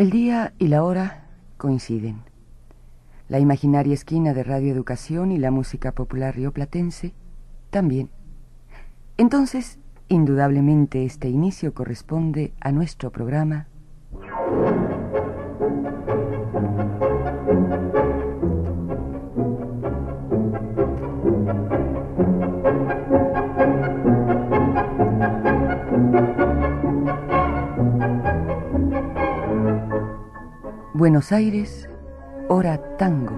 [0.00, 1.26] El día y la hora
[1.58, 2.22] coinciden.
[3.28, 7.12] La imaginaria esquina de Radio Educación y la música popular rioplatense
[7.68, 8.08] también.
[9.18, 9.78] Entonces,
[10.08, 13.66] indudablemente este inicio corresponde a nuestro programa.
[31.00, 31.88] Buenos Aires,
[32.50, 33.32] hora tango.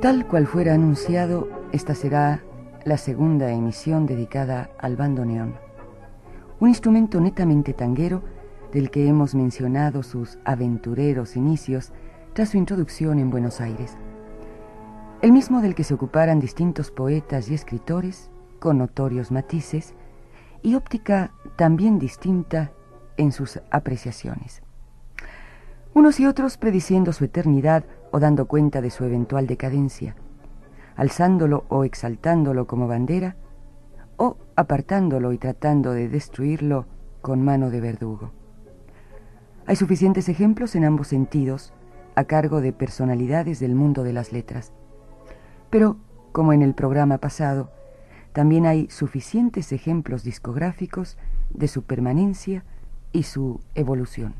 [0.00, 2.44] Tal cual fuera anunciado, esta será
[2.84, 5.56] la segunda emisión dedicada al bandoneón,
[6.60, 8.22] un instrumento netamente tanguero
[8.72, 11.90] del que hemos mencionado sus aventureros inicios
[12.32, 13.98] tras su introducción en Buenos Aires
[15.22, 18.28] el mismo del que se ocuparan distintos poetas y escritores
[18.58, 19.94] con notorios matices
[20.62, 22.72] y óptica también distinta
[23.16, 24.62] en sus apreciaciones.
[25.94, 30.16] Unos y otros prediciendo su eternidad o dando cuenta de su eventual decadencia,
[30.96, 33.36] alzándolo o exaltándolo como bandera,
[34.16, 36.86] o apartándolo y tratando de destruirlo
[37.20, 38.32] con mano de verdugo.
[39.66, 41.72] Hay suficientes ejemplos en ambos sentidos,
[42.16, 44.72] a cargo de personalidades del mundo de las letras.
[45.72, 45.96] Pero,
[46.32, 47.70] como en el programa pasado,
[48.34, 51.16] también hay suficientes ejemplos discográficos
[51.48, 52.62] de su permanencia
[53.10, 54.34] y su evolución.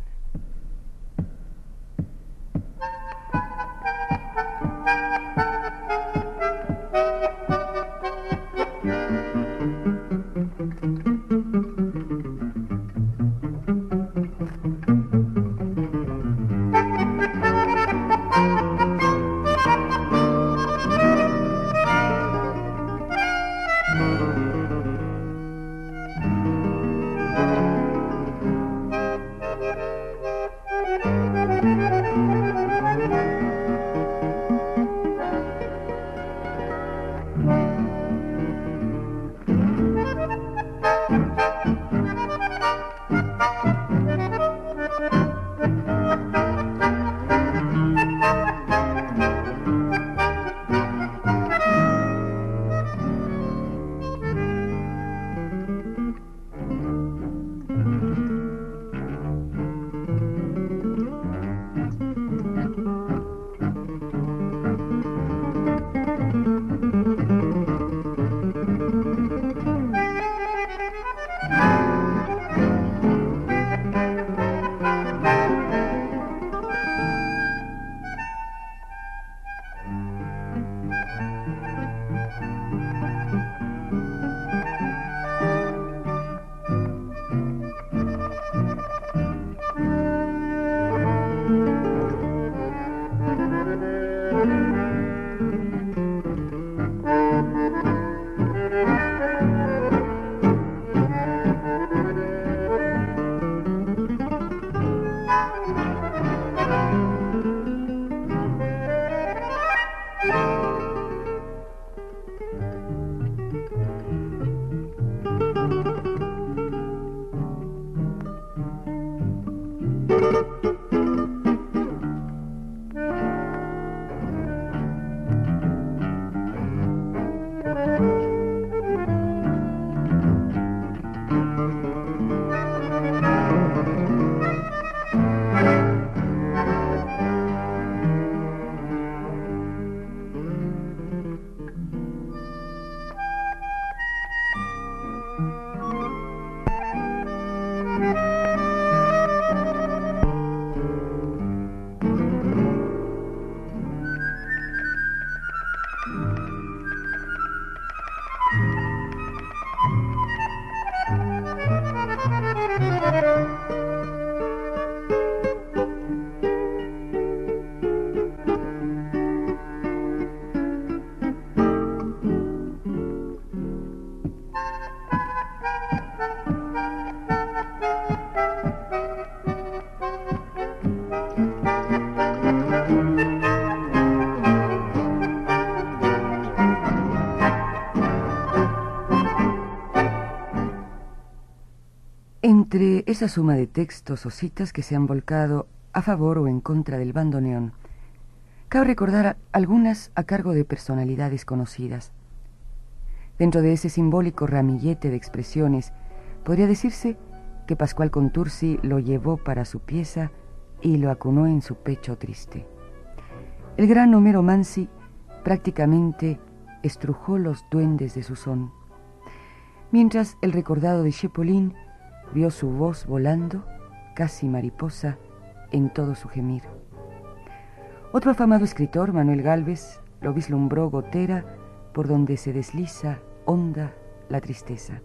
[193.13, 196.99] Esa suma de textos o citas que se han volcado a favor o en contra
[196.99, 197.73] del bandoneón,
[198.73, 202.11] Cabe recordar algunas a cargo de personalidades conocidas.
[203.39, 205.93] Dentro de ese simbólico ramillete de expresiones,
[206.43, 207.19] podría decirse
[207.67, 210.31] que Pascual Contursi lo llevó para su pieza
[210.81, 212.67] y lo acunó en su pecho triste.
[213.77, 214.89] El gran Homero Mansi
[215.45, 216.41] prácticamente
[216.83, 218.73] estrujó los duendes de su son,
[219.91, 221.75] mientras el recordado de Chepolin
[222.35, 223.65] vio su voz volando,
[224.15, 225.19] casi mariposa,
[225.71, 226.63] en todo su gemir.
[228.13, 231.45] Otro afamado escritor, Manuel Galvez, lo vislumbró gotera
[231.93, 233.93] por donde se desliza honda
[234.29, 235.01] la tristeza.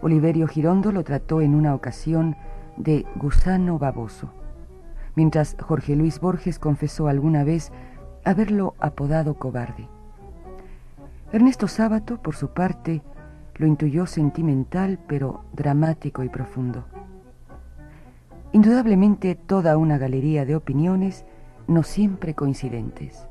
[0.00, 2.36] Oliverio Girondo lo trató en una ocasión
[2.76, 4.32] de gusano baboso,
[5.16, 7.72] mientras Jorge Luis Borges confesó alguna vez
[8.24, 9.88] haberlo apodado cobarde.
[11.32, 13.02] Ernesto Sábato, por su parte,
[13.58, 16.86] lo intuyó sentimental pero dramático y profundo.
[18.52, 21.26] Indudablemente toda una galería de opiniones
[21.66, 23.27] no siempre coincidentes.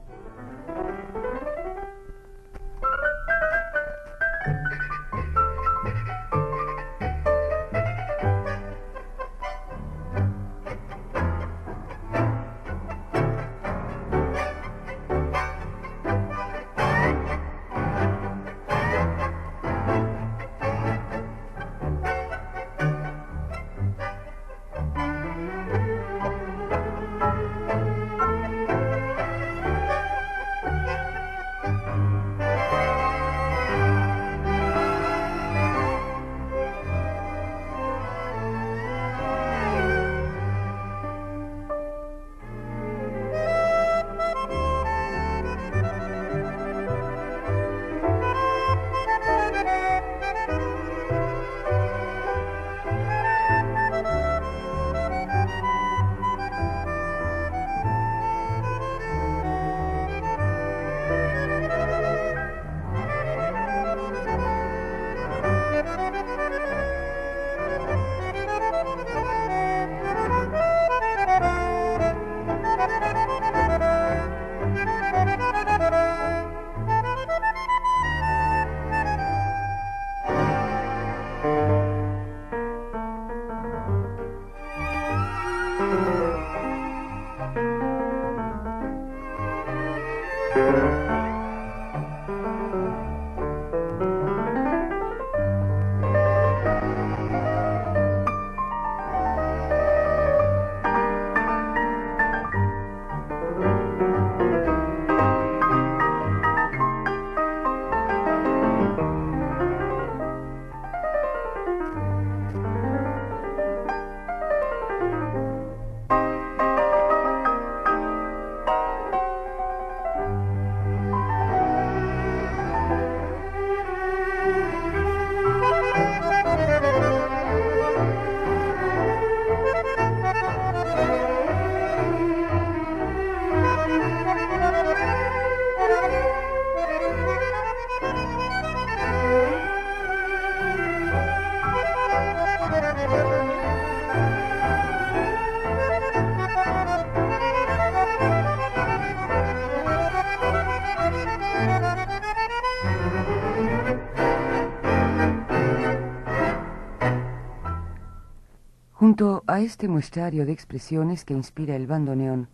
[158.99, 162.47] Junto a este muestrario de expresiones que inspira el bandoneón,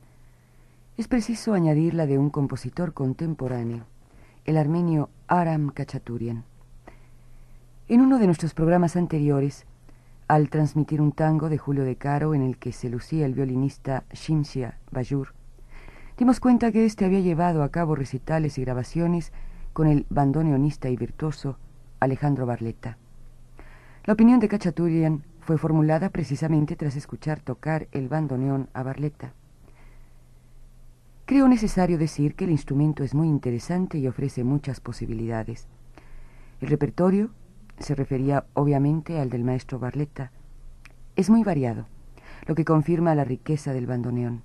[0.98, 3.86] es preciso añadir la de un compositor contemporáneo,
[4.44, 6.44] el armenio Aram Kachaturian.
[7.88, 9.66] En uno de nuestros programas anteriores,
[10.28, 14.04] al transmitir un tango de Julio de Caro en el que se lucía el violinista
[14.12, 15.30] Shimshia Bajur,
[16.18, 19.32] dimos cuenta que éste había llevado a cabo recitales y grabaciones
[19.72, 21.58] con el bandoneonista y virtuoso
[22.02, 22.98] Alejandro Barletta.
[24.04, 29.34] La opinión de Kachaturian fue formulada precisamente tras escuchar tocar el bandoneón a Barletta.
[31.26, 35.68] Creo necesario decir que el instrumento es muy interesante y ofrece muchas posibilidades.
[36.62, 37.32] El repertorio
[37.80, 40.32] se refería obviamente al del maestro Barletta.
[41.16, 41.88] Es muy variado,
[42.48, 44.44] lo que confirma la riqueza del bandoneón.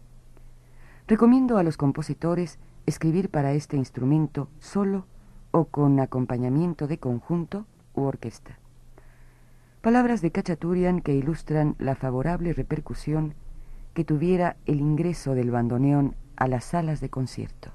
[1.07, 5.07] Recomiendo a los compositores escribir para este instrumento solo
[5.53, 8.59] o con acompañamiento de conjunto u orquesta.
[9.81, 13.35] Palabras de Cachaturian que ilustran la favorable repercusión
[13.95, 17.71] que tuviera el ingreso del bandoneón a las salas de concierto.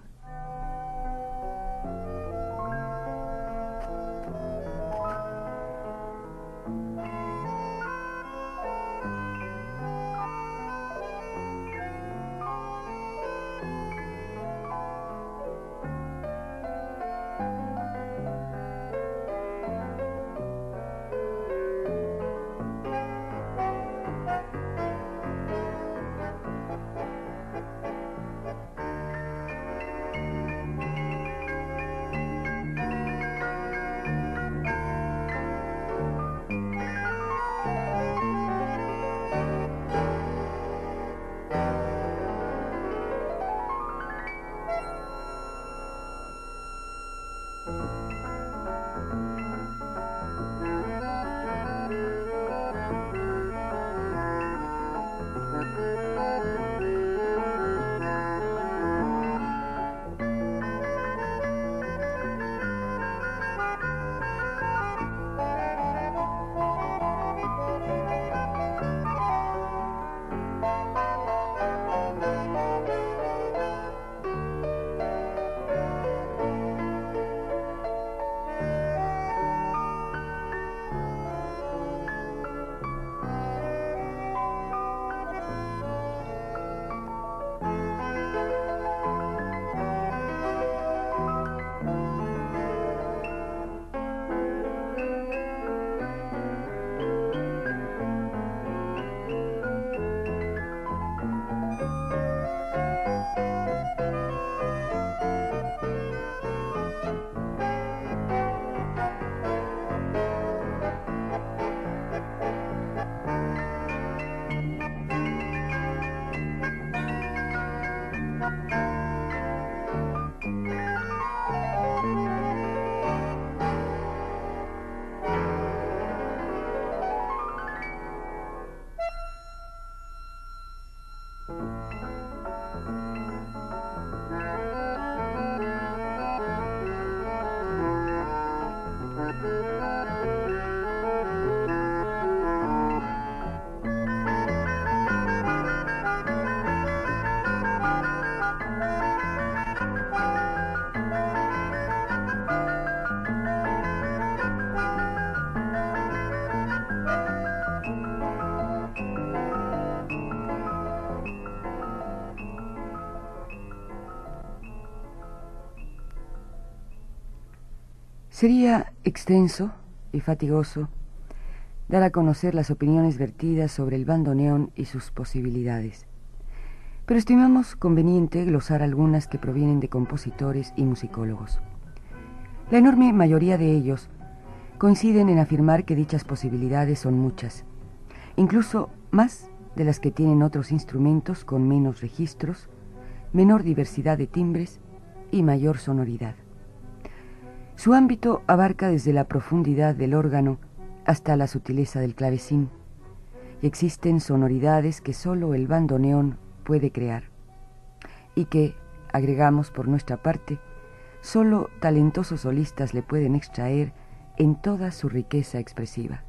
[168.44, 169.72] Sería extenso
[170.12, 170.90] y fatigoso
[171.88, 176.08] dar a conocer las opiniones vertidas sobre el bandoneón y sus posibilidades,
[177.06, 181.62] pero estimamos conveniente glosar algunas que provienen de compositores y musicólogos.
[182.70, 184.10] La enorme mayoría de ellos
[184.78, 187.64] coinciden en afirmar que dichas posibilidades son muchas,
[188.36, 192.68] incluso más de las que tienen otros instrumentos con menos registros,
[193.32, 194.82] menor diversidad de timbres
[195.32, 196.36] y mayor sonoridad.
[197.76, 200.60] Su ámbito abarca desde la profundidad del órgano
[201.06, 202.70] hasta la sutileza del clavecín.
[203.62, 207.24] Existen sonoridades que sólo el bandoneón puede crear
[208.36, 208.76] y que,
[209.12, 210.60] agregamos por nuestra parte,
[211.22, 213.94] sólo talentosos solistas le pueden extraer
[214.38, 216.24] en toda su riqueza expresiva.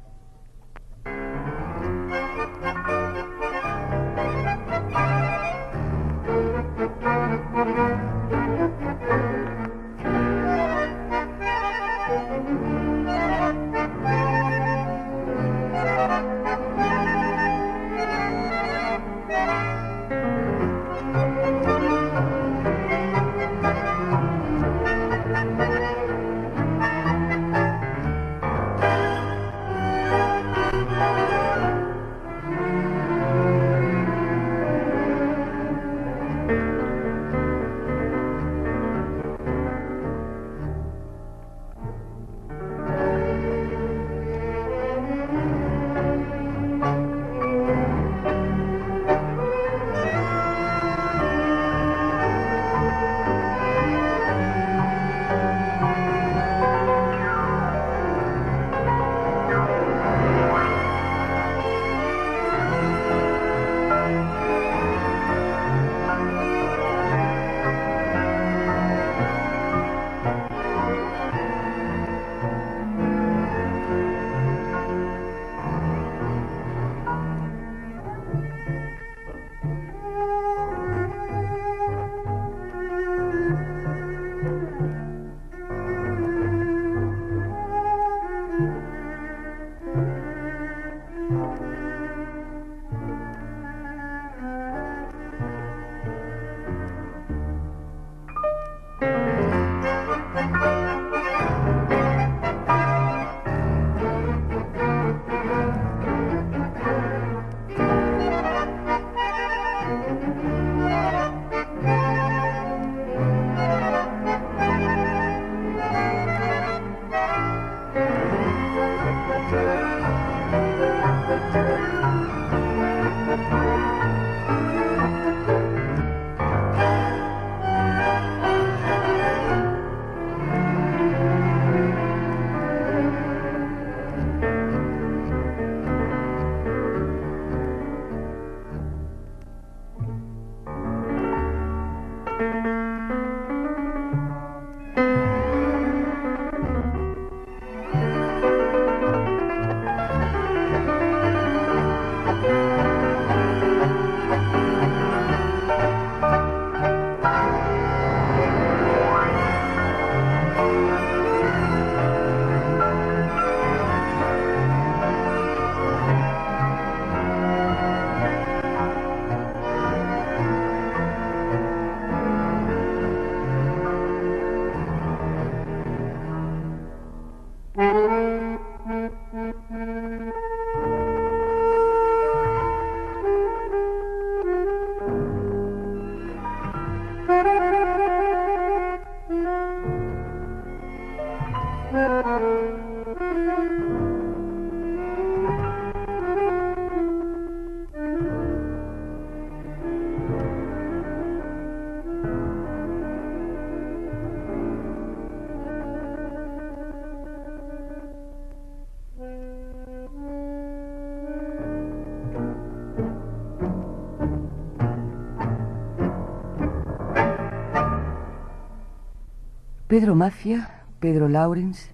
[219.87, 221.91] Pedro Mafia, Pedro Laurens,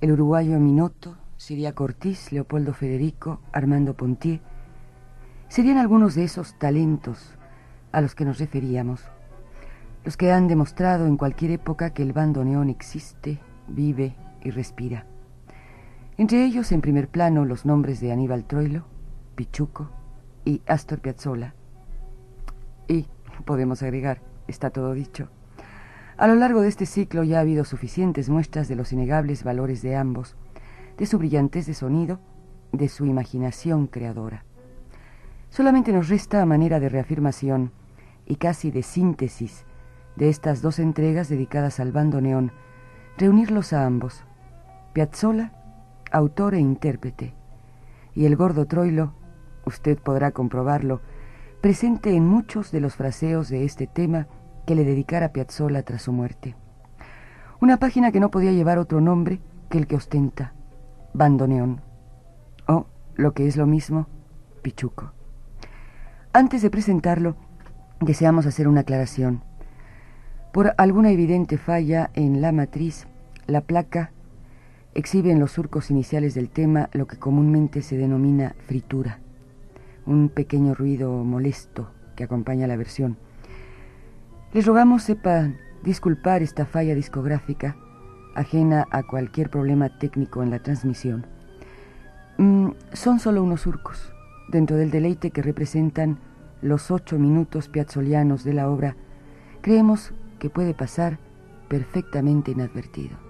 [0.00, 4.40] el uruguayo Minoto, Siria Cortiz, Leopoldo Federico, Armando Pontier,
[5.46, 7.36] serían algunos de esos talentos
[7.92, 9.04] a los que nos referíamos,
[10.04, 15.06] los que han demostrado en cualquier época que el bandoneón existe, vive y respira.
[16.18, 18.86] Entre ellos, en primer plano, los nombres de Aníbal Troilo,
[19.36, 19.88] Pichuco
[20.44, 21.54] y Astor Piazzolla.
[22.88, 23.06] Y,
[23.44, 25.28] podemos agregar, está todo dicho.
[26.20, 29.80] A lo largo de este ciclo ya ha habido suficientes muestras de los innegables valores
[29.80, 30.36] de ambos,
[30.98, 32.20] de su brillantez de sonido,
[32.72, 34.44] de su imaginación creadora.
[35.48, 37.72] Solamente nos resta a manera de reafirmación
[38.26, 39.64] y casi de síntesis
[40.16, 42.52] de estas dos entregas dedicadas al bando neón,
[43.16, 44.22] reunirlos a ambos,
[44.92, 45.54] Piazzolla,
[46.12, 47.32] autor e intérprete,
[48.14, 49.14] y el gordo Troilo,
[49.64, 51.00] usted podrá comprobarlo,
[51.62, 54.28] presente en muchos de los fraseos de este tema
[54.70, 56.54] que le dedicara Piazzolla tras su muerte.
[57.60, 60.52] Una página que no podía llevar otro nombre que el que ostenta,
[61.12, 61.80] bandoneón,
[62.68, 64.06] o, lo que es lo mismo,
[64.62, 65.10] pichuco.
[66.32, 67.34] Antes de presentarlo,
[68.00, 69.42] deseamos hacer una aclaración.
[70.52, 73.08] Por alguna evidente falla en la matriz,
[73.48, 74.12] la placa
[74.94, 79.18] exhibe en los surcos iniciales del tema lo que comúnmente se denomina fritura,
[80.06, 83.18] un pequeño ruido molesto que acompaña la versión.
[84.52, 87.76] Les rogamos sepan disculpar esta falla discográfica,
[88.34, 91.24] ajena a cualquier problema técnico en la transmisión.
[92.36, 94.12] Mm, son solo unos surcos,
[94.48, 96.18] dentro del deleite que representan
[96.62, 98.96] los ocho minutos piazzolianos de la obra,
[99.60, 101.18] creemos que puede pasar
[101.68, 103.29] perfectamente inadvertido.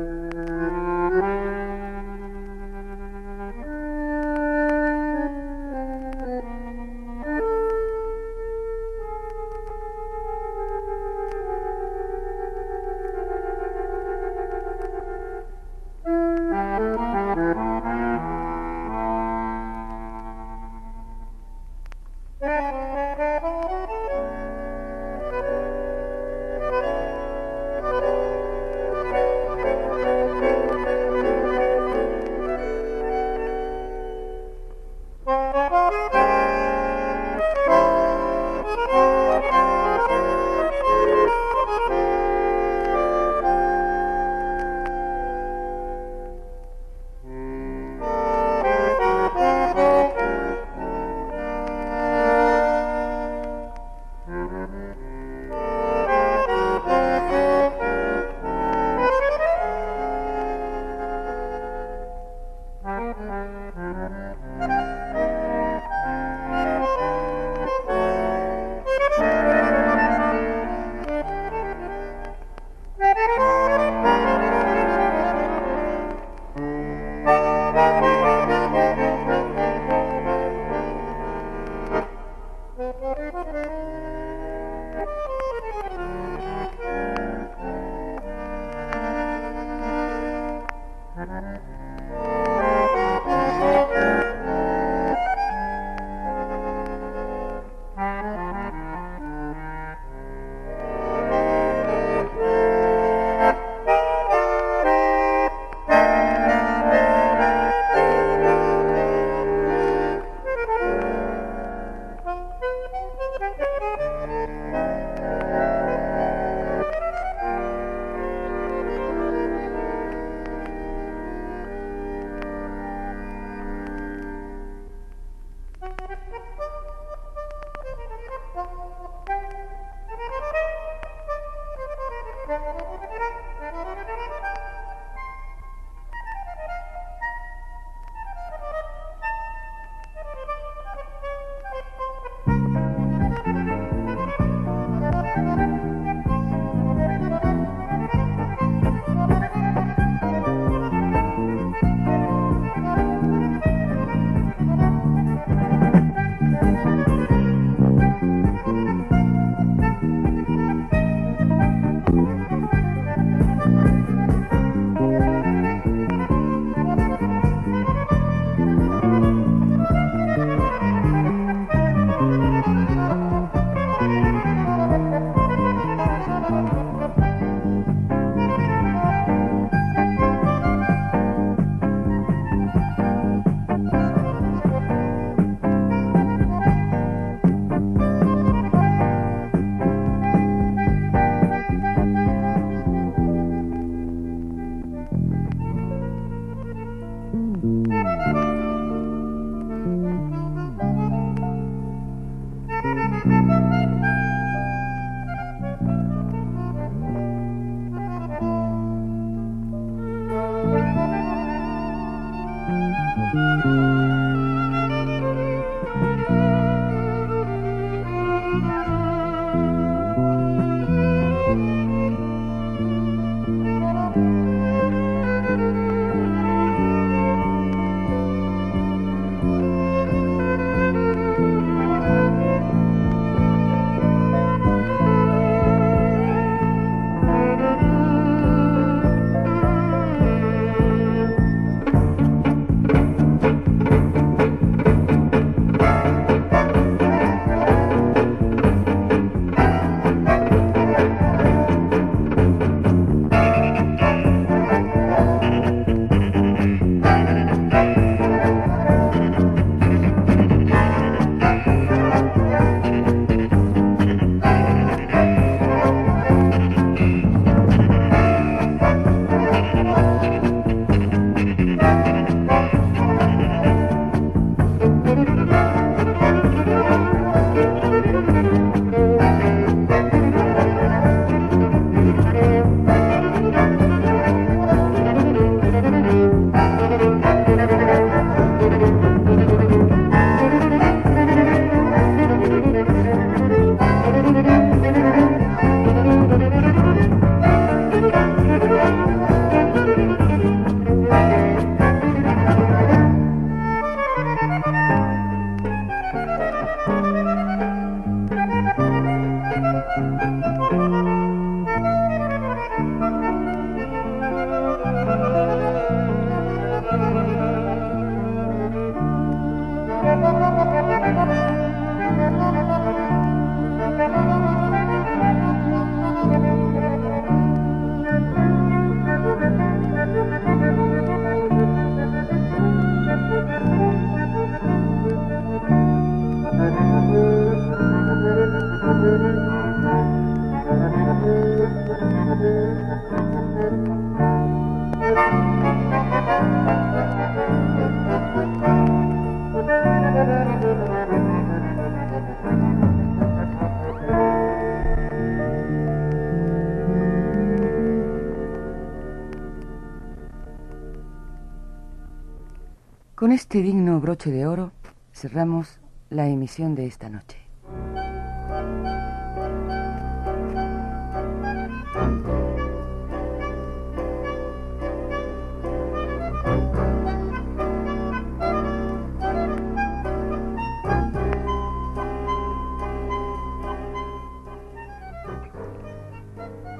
[363.31, 364.73] Con este digno broche de oro
[365.13, 367.37] cerramos la emisión de esta noche.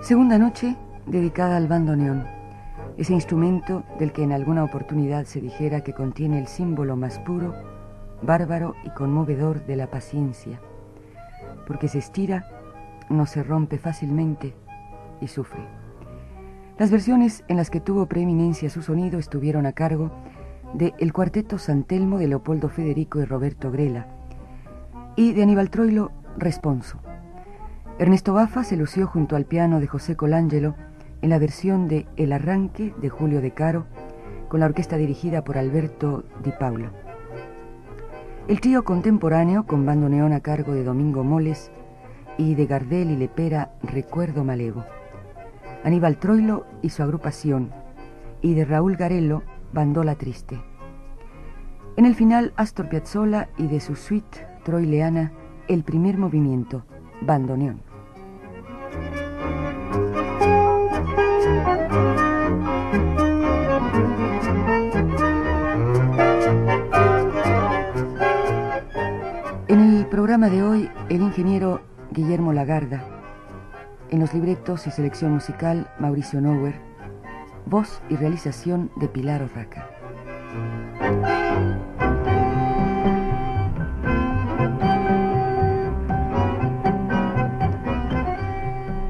[0.02, 2.41] Segunda noche dedicada al bandoneón
[3.02, 7.56] ese instrumento del que en alguna oportunidad se dijera que contiene el símbolo más puro,
[8.22, 10.62] bárbaro y conmovedor de la paciencia,
[11.66, 12.46] porque se estira,
[13.10, 14.54] no se rompe fácilmente
[15.20, 15.62] y sufre.
[16.78, 20.12] Las versiones en las que tuvo preeminencia su sonido estuvieron a cargo
[20.76, 24.06] de el cuarteto Santelmo de Leopoldo Federico y Roberto Grela
[25.16, 27.00] y de Aníbal Troilo Responso.
[27.98, 30.76] Ernesto Bafa se lució junto al piano de José Colangelo
[31.22, 33.86] en la versión de El Arranque de Julio de Caro,
[34.50, 36.90] con la orquesta dirigida por Alberto Di Paolo.
[38.48, 41.72] El trío contemporáneo, con bandoneón a cargo de Domingo Moles
[42.38, 44.84] y de Gardel y Lepera, Recuerdo Malevo.
[45.84, 47.72] Aníbal Troilo y su agrupación,
[48.42, 50.60] y de Raúl Garello, Bandola Triste.
[51.98, 55.32] En el final, Astor Piazzolla y de su suite troileana,
[55.68, 56.84] el primer movimiento,
[57.22, 57.91] bandoneón.
[70.42, 73.04] Programa de hoy, el ingeniero Guillermo Lagarda.
[74.10, 76.74] En los libretos y selección musical, Mauricio Nower.
[77.68, 79.88] Voz y realización de Pilar Orraca.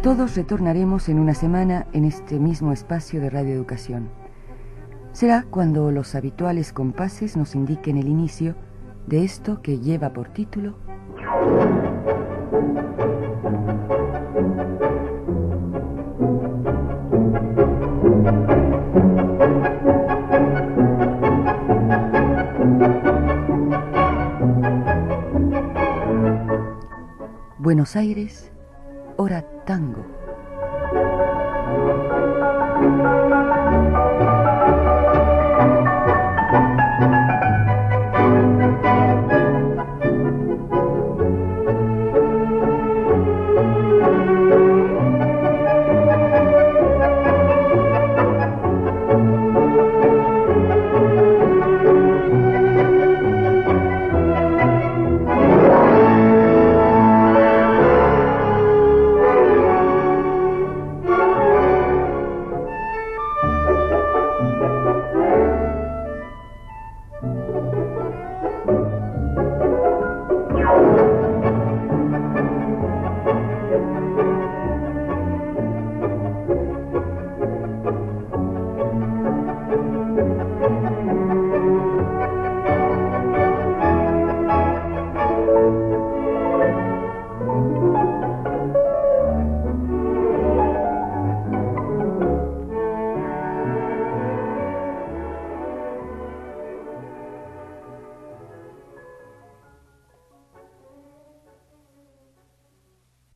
[0.03, 4.09] Todos retornaremos en una semana en este mismo espacio de Radio Educación.
[5.13, 8.57] Será cuando los habituales compases nos indiquen el inicio
[9.07, 10.90] de esto que lleva por título
[27.57, 28.51] Buenos Aires,
[29.17, 30.20] hora tango.